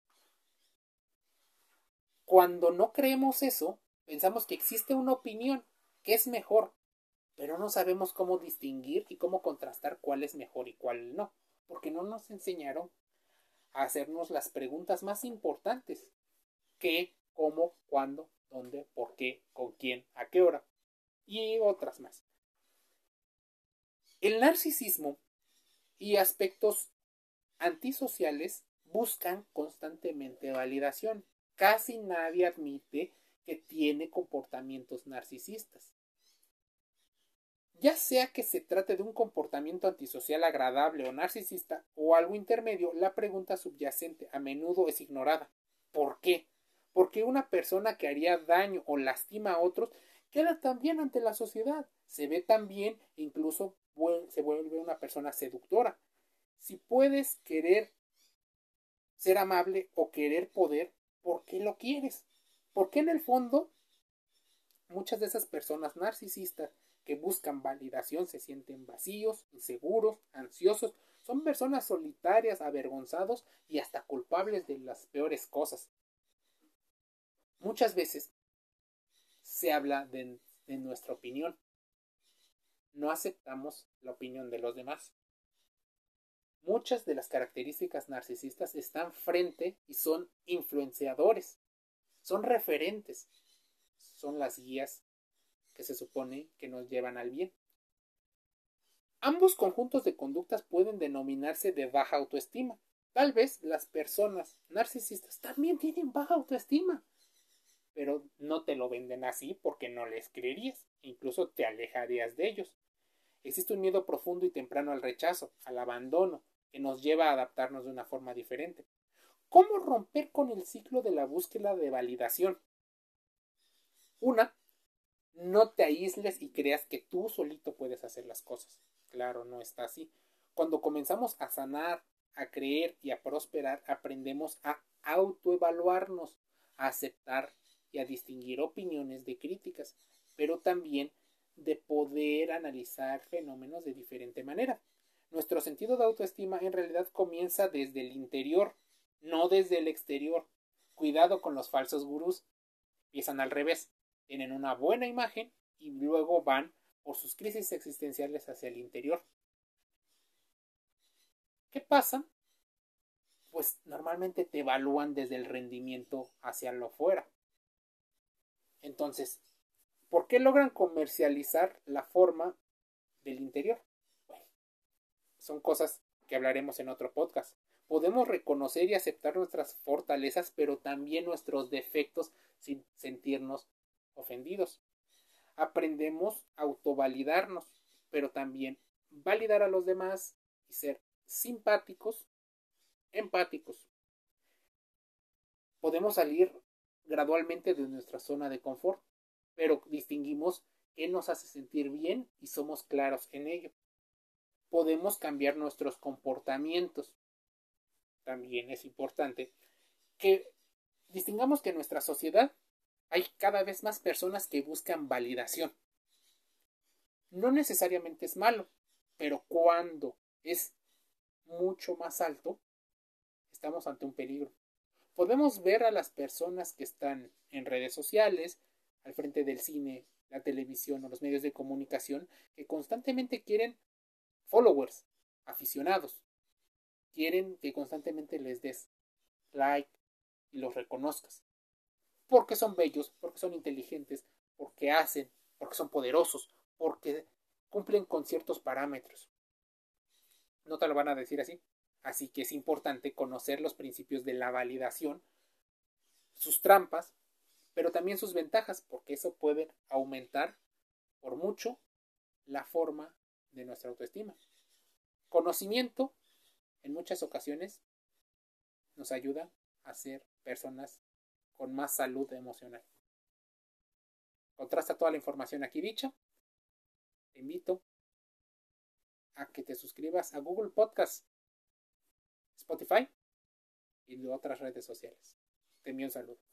Cuando 2.24 2.70
no 2.70 2.92
creemos 2.92 3.42
eso, 3.42 3.78
pensamos 4.06 4.46
que 4.46 4.54
existe 4.54 4.94
una 4.94 5.12
opinión 5.12 5.64
que 6.02 6.14
es 6.14 6.26
mejor, 6.26 6.72
pero 7.36 7.58
no 7.58 7.68
sabemos 7.68 8.12
cómo 8.12 8.38
distinguir 8.38 9.06
y 9.08 9.16
cómo 9.16 9.42
contrastar 9.42 9.98
cuál 10.00 10.22
es 10.22 10.34
mejor 10.34 10.68
y 10.68 10.74
cuál 10.74 11.16
no, 11.16 11.32
porque 11.66 11.90
no 11.90 12.02
nos 12.02 12.30
enseñaron 12.30 12.90
a 13.72 13.84
hacernos 13.84 14.30
las 14.30 14.48
preguntas 14.48 15.02
más 15.02 15.24
importantes. 15.24 16.06
¿Qué, 16.78 17.14
cómo, 17.32 17.74
cuándo, 17.86 18.28
dónde, 18.50 18.86
por 18.94 19.14
qué, 19.16 19.42
con 19.52 19.72
quién, 19.72 20.04
a 20.14 20.28
qué 20.28 20.42
hora? 20.42 20.64
Y 21.24 21.58
otras 21.60 22.00
más. 22.00 22.24
El 24.20 24.40
narcisismo 24.40 25.18
y 25.98 26.16
aspectos 26.16 26.90
antisociales 27.58 28.64
buscan 28.84 29.46
constantemente 29.52 30.52
validación. 30.52 31.24
Casi 31.54 31.98
nadie 31.98 32.46
admite 32.46 33.14
que 33.44 33.56
tiene 33.56 34.10
comportamientos 34.10 35.06
narcisistas. 35.06 35.92
Ya 37.82 37.96
sea 37.96 38.28
que 38.28 38.44
se 38.44 38.60
trate 38.60 38.96
de 38.96 39.02
un 39.02 39.12
comportamiento 39.12 39.88
antisocial 39.88 40.44
agradable 40.44 41.08
o 41.08 41.12
narcisista 41.12 41.84
o 41.96 42.14
algo 42.14 42.36
intermedio, 42.36 42.92
la 42.94 43.12
pregunta 43.16 43.56
subyacente 43.56 44.28
a 44.30 44.38
menudo 44.38 44.86
es 44.86 45.00
ignorada. 45.00 45.50
¿Por 45.90 46.20
qué? 46.20 46.46
Porque 46.92 47.24
una 47.24 47.50
persona 47.50 47.98
que 47.98 48.06
haría 48.06 48.38
daño 48.38 48.84
o 48.86 48.98
lastima 48.98 49.54
a 49.54 49.58
otros 49.58 49.90
queda 50.30 50.60
también 50.60 51.00
ante 51.00 51.20
la 51.20 51.34
sociedad, 51.34 51.88
se 52.06 52.28
ve 52.28 52.40
también 52.40 53.00
e 53.16 53.22
incluso 53.22 53.74
se 54.28 54.42
vuelve 54.42 54.76
una 54.76 55.00
persona 55.00 55.32
seductora. 55.32 55.98
Si 56.60 56.76
puedes 56.76 57.40
querer 57.42 57.90
ser 59.16 59.38
amable 59.38 59.90
o 59.96 60.12
querer 60.12 60.48
poder, 60.50 60.92
¿por 61.20 61.44
qué 61.46 61.58
lo 61.58 61.76
quieres? 61.78 62.24
Porque 62.74 63.00
en 63.00 63.08
el 63.08 63.20
fondo 63.20 63.72
muchas 64.86 65.18
de 65.18 65.26
esas 65.26 65.46
personas 65.46 65.96
narcisistas 65.96 66.70
que 67.04 67.16
buscan 67.16 67.62
validación 67.62 68.26
se 68.26 68.40
sienten 68.40 68.86
vacíos, 68.86 69.44
inseguros, 69.52 70.18
ansiosos, 70.32 70.94
son 71.22 71.44
personas 71.44 71.86
solitarias, 71.86 72.60
avergonzados 72.60 73.44
y 73.68 73.78
hasta 73.78 74.02
culpables 74.02 74.66
de 74.66 74.78
las 74.78 75.06
peores 75.06 75.46
cosas. 75.46 75.88
Muchas 77.60 77.94
veces 77.94 78.32
se 79.42 79.72
habla 79.72 80.06
de, 80.06 80.38
de 80.66 80.76
nuestra 80.78 81.14
opinión. 81.14 81.56
No 82.92 83.10
aceptamos 83.10 83.86
la 84.00 84.12
opinión 84.12 84.50
de 84.50 84.58
los 84.58 84.74
demás. 84.74 85.12
Muchas 86.62 87.04
de 87.04 87.14
las 87.14 87.28
características 87.28 88.08
narcisistas 88.08 88.74
están 88.74 89.12
frente 89.12 89.76
y 89.88 89.94
son 89.94 90.30
influenciadores, 90.46 91.58
son 92.20 92.44
referentes, 92.44 93.28
son 94.14 94.38
las 94.38 94.60
guías 94.60 95.02
que 95.74 95.84
se 95.84 95.94
supone 95.94 96.48
que 96.58 96.68
nos 96.68 96.88
llevan 96.88 97.18
al 97.18 97.30
bien. 97.30 97.52
Ambos 99.20 99.54
conjuntos 99.54 100.02
de 100.02 100.16
conductas 100.16 100.62
pueden 100.64 100.98
denominarse 100.98 101.72
de 101.72 101.86
baja 101.86 102.16
autoestima. 102.16 102.78
Tal 103.12 103.32
vez 103.32 103.62
las 103.62 103.86
personas 103.86 104.56
narcisistas 104.68 105.40
también 105.40 105.78
tienen 105.78 106.12
baja 106.12 106.34
autoestima, 106.34 107.04
pero 107.94 108.24
no 108.38 108.64
te 108.64 108.74
lo 108.74 108.88
venden 108.88 109.24
así 109.24 109.58
porque 109.62 109.88
no 109.88 110.06
les 110.06 110.28
creerías, 110.30 110.86
incluso 111.02 111.48
te 111.48 111.66
alejarías 111.66 112.36
de 112.36 112.48
ellos. 112.48 112.72
Existe 113.44 113.74
un 113.74 113.80
miedo 113.80 114.06
profundo 114.06 114.46
y 114.46 114.50
temprano 114.50 114.92
al 114.92 115.02
rechazo, 115.02 115.52
al 115.64 115.78
abandono, 115.78 116.42
que 116.70 116.80
nos 116.80 117.02
lleva 117.02 117.28
a 117.28 117.32
adaptarnos 117.32 117.84
de 117.84 117.90
una 117.90 118.04
forma 118.04 118.34
diferente. 118.34 118.86
¿Cómo 119.48 119.78
romper 119.78 120.30
con 120.30 120.50
el 120.50 120.64
ciclo 120.64 121.02
de 121.02 121.10
la 121.10 121.26
búsqueda 121.26 121.76
de 121.76 121.90
validación? 121.90 122.58
Una 124.20 124.54
no 125.34 125.70
te 125.70 125.84
aísles 125.84 126.40
y 126.42 126.50
creas 126.50 126.86
que 126.86 126.98
tú 126.98 127.28
solito 127.28 127.74
puedes 127.74 128.04
hacer 128.04 128.26
las 128.26 128.42
cosas. 128.42 128.78
Claro, 129.08 129.44
no 129.44 129.60
está 129.60 129.84
así. 129.84 130.10
Cuando 130.54 130.80
comenzamos 130.80 131.36
a 131.38 131.48
sanar, 131.50 132.04
a 132.34 132.50
creer 132.50 132.96
y 133.02 133.10
a 133.10 133.22
prosperar, 133.22 133.82
aprendemos 133.86 134.58
a 134.62 134.82
autoevaluarnos, 135.02 136.38
a 136.76 136.88
aceptar 136.88 137.54
y 137.90 137.98
a 137.98 138.04
distinguir 138.04 138.60
opiniones 138.60 139.24
de 139.24 139.38
críticas, 139.38 139.96
pero 140.36 140.60
también 140.60 141.12
de 141.56 141.76
poder 141.76 142.52
analizar 142.52 143.20
fenómenos 143.28 143.84
de 143.84 143.94
diferente 143.94 144.42
manera. 144.42 144.80
Nuestro 145.30 145.60
sentido 145.60 145.96
de 145.96 146.04
autoestima 146.04 146.58
en 146.58 146.72
realidad 146.72 147.08
comienza 147.12 147.68
desde 147.68 148.00
el 148.00 148.12
interior, 148.12 148.74
no 149.20 149.48
desde 149.48 149.78
el 149.78 149.88
exterior. 149.88 150.46
Cuidado 150.94 151.40
con 151.40 151.54
los 151.54 151.70
falsos 151.70 152.04
gurús. 152.04 152.44
Empiezan 153.06 153.40
al 153.40 153.50
revés 153.50 153.90
tienen 154.32 154.52
una 154.52 154.72
buena 154.72 155.06
imagen 155.06 155.52
y 155.78 155.90
luego 155.90 156.42
van 156.42 156.72
por 157.02 157.16
sus 157.16 157.36
crisis 157.36 157.70
existenciales 157.70 158.48
hacia 158.48 158.70
el 158.70 158.78
interior. 158.78 159.22
¿Qué 161.70 161.82
pasa? 161.82 162.24
Pues 163.50 163.78
normalmente 163.84 164.46
te 164.46 164.60
evalúan 164.60 165.12
desde 165.12 165.36
el 165.36 165.44
rendimiento 165.44 166.30
hacia 166.40 166.72
lo 166.72 166.88
fuera. 166.88 167.28
Entonces, 168.80 169.38
¿por 170.08 170.26
qué 170.28 170.38
logran 170.38 170.70
comercializar 170.70 171.78
la 171.84 172.02
forma 172.02 172.56
del 173.24 173.38
interior? 173.38 173.82
Bueno, 174.28 174.46
son 175.36 175.60
cosas 175.60 176.00
que 176.26 176.36
hablaremos 176.36 176.80
en 176.80 176.88
otro 176.88 177.12
podcast. 177.12 177.54
Podemos 177.86 178.26
reconocer 178.26 178.88
y 178.88 178.94
aceptar 178.94 179.36
nuestras 179.36 179.74
fortalezas, 179.74 180.54
pero 180.56 180.78
también 180.78 181.26
nuestros 181.26 181.68
defectos 181.68 182.32
sin 182.60 182.82
sentirnos 182.96 183.68
ofendidos. 184.14 184.80
Aprendemos 185.56 186.44
a 186.56 186.62
autovalidarnos, 186.62 187.64
pero 188.10 188.30
también 188.30 188.78
validar 189.10 189.62
a 189.62 189.68
los 189.68 189.84
demás 189.84 190.36
y 190.68 190.74
ser 190.74 191.00
simpáticos, 191.26 192.26
empáticos. 193.12 193.88
Podemos 195.80 196.14
salir 196.14 196.52
gradualmente 197.04 197.74
de 197.74 197.88
nuestra 197.88 198.18
zona 198.18 198.48
de 198.48 198.60
confort, 198.60 199.02
pero 199.54 199.82
distinguimos 199.86 200.64
qué 200.94 201.08
nos 201.08 201.28
hace 201.28 201.46
sentir 201.46 201.90
bien 201.90 202.28
y 202.40 202.46
somos 202.46 202.84
claros 202.84 203.28
en 203.32 203.48
ello. 203.48 203.72
Podemos 204.70 205.18
cambiar 205.18 205.56
nuestros 205.56 205.98
comportamientos. 205.98 207.12
También 208.24 208.70
es 208.70 208.84
importante 208.84 209.52
que 210.18 210.48
distingamos 211.08 211.60
que 211.60 211.72
nuestra 211.72 212.00
sociedad 212.00 212.52
hay 213.12 213.26
cada 213.36 213.62
vez 213.62 213.82
más 213.82 214.00
personas 214.00 214.46
que 214.46 214.62
buscan 214.62 215.06
validación. 215.06 215.70
No 217.30 217.52
necesariamente 217.52 218.24
es 218.24 218.38
malo, 218.38 218.70
pero 219.18 219.44
cuando 219.48 220.16
es 220.42 220.72
mucho 221.44 221.94
más 221.96 222.22
alto, 222.22 222.58
estamos 223.52 223.86
ante 223.86 224.06
un 224.06 224.14
peligro. 224.14 224.50
Podemos 225.14 225.62
ver 225.62 225.84
a 225.84 225.90
las 225.90 226.08
personas 226.08 226.72
que 226.72 226.84
están 226.84 227.30
en 227.50 227.66
redes 227.66 227.92
sociales, 227.92 228.58
al 229.04 229.12
frente 229.12 229.44
del 229.44 229.60
cine, 229.60 230.06
la 230.30 230.40
televisión 230.40 231.04
o 231.04 231.10
los 231.10 231.20
medios 231.20 231.42
de 231.42 231.52
comunicación, 231.52 232.30
que 232.56 232.66
constantemente 232.66 233.42
quieren 233.42 233.76
followers, 234.46 235.04
aficionados. 235.44 236.24
Quieren 237.12 237.58
que 237.58 237.74
constantemente 237.74 238.38
les 238.38 238.62
des 238.62 238.88
like 239.52 239.90
y 240.50 240.60
los 240.60 240.74
reconozcas 240.74 241.44
porque 242.32 242.56
son 242.56 242.74
bellos, 242.74 243.12
porque 243.20 243.38
son 243.38 243.52
inteligentes, 243.52 244.24
porque 244.56 244.90
hacen, 244.90 245.30
porque 245.58 245.74
son 245.74 245.90
poderosos, 245.90 246.48
porque 246.78 247.28
cumplen 247.68 248.06
con 248.06 248.24
ciertos 248.24 248.58
parámetros. 248.58 249.30
No 250.64 250.78
te 250.78 250.88
lo 250.88 250.94
van 250.94 251.08
a 251.08 251.14
decir 251.14 251.42
así. 251.42 251.60
Así 252.02 252.30
que 252.30 252.40
es 252.40 252.52
importante 252.52 253.12
conocer 253.12 253.60
los 253.60 253.74
principios 253.74 254.24
de 254.24 254.32
la 254.32 254.50
validación, 254.50 255.22
sus 256.32 256.62
trampas, 256.62 257.12
pero 257.74 257.92
también 257.92 258.16
sus 258.16 258.32
ventajas, 258.32 258.80
porque 258.80 259.12
eso 259.12 259.34
puede 259.34 259.70
aumentar 259.90 260.56
por 261.20 261.36
mucho 261.36 261.78
la 262.46 262.64
forma 262.64 263.14
de 263.50 263.66
nuestra 263.66 263.90
autoestima. 263.90 264.34
Conocimiento, 265.28 266.14
en 266.82 266.94
muchas 266.94 267.22
ocasiones, 267.22 267.82
nos 268.96 269.12
ayuda 269.12 269.50
a 269.84 269.94
ser 269.94 270.24
personas 270.44 271.02
con 271.62 271.76
más 271.76 271.94
salud 271.94 272.32
emocional. 272.32 272.82
Contrasta 274.56 274.98
toda 274.98 275.12
la 275.12 275.16
información 275.16 275.62
aquí 275.62 275.80
dicha. 275.80 276.12
Te 277.32 277.38
invito 277.38 277.84
a 279.36 279.46
que 279.46 279.62
te 279.62 279.76
suscribas 279.76 280.34
a 280.34 280.40
Google 280.40 280.72
Podcast, 280.72 281.24
Spotify 282.56 283.08
y 284.08 284.26
otras 284.26 284.58
redes 284.58 284.84
sociales. 284.84 285.38
Te 285.84 285.90
envío 285.90 286.08
un 286.08 286.10
saludo. 286.10 286.51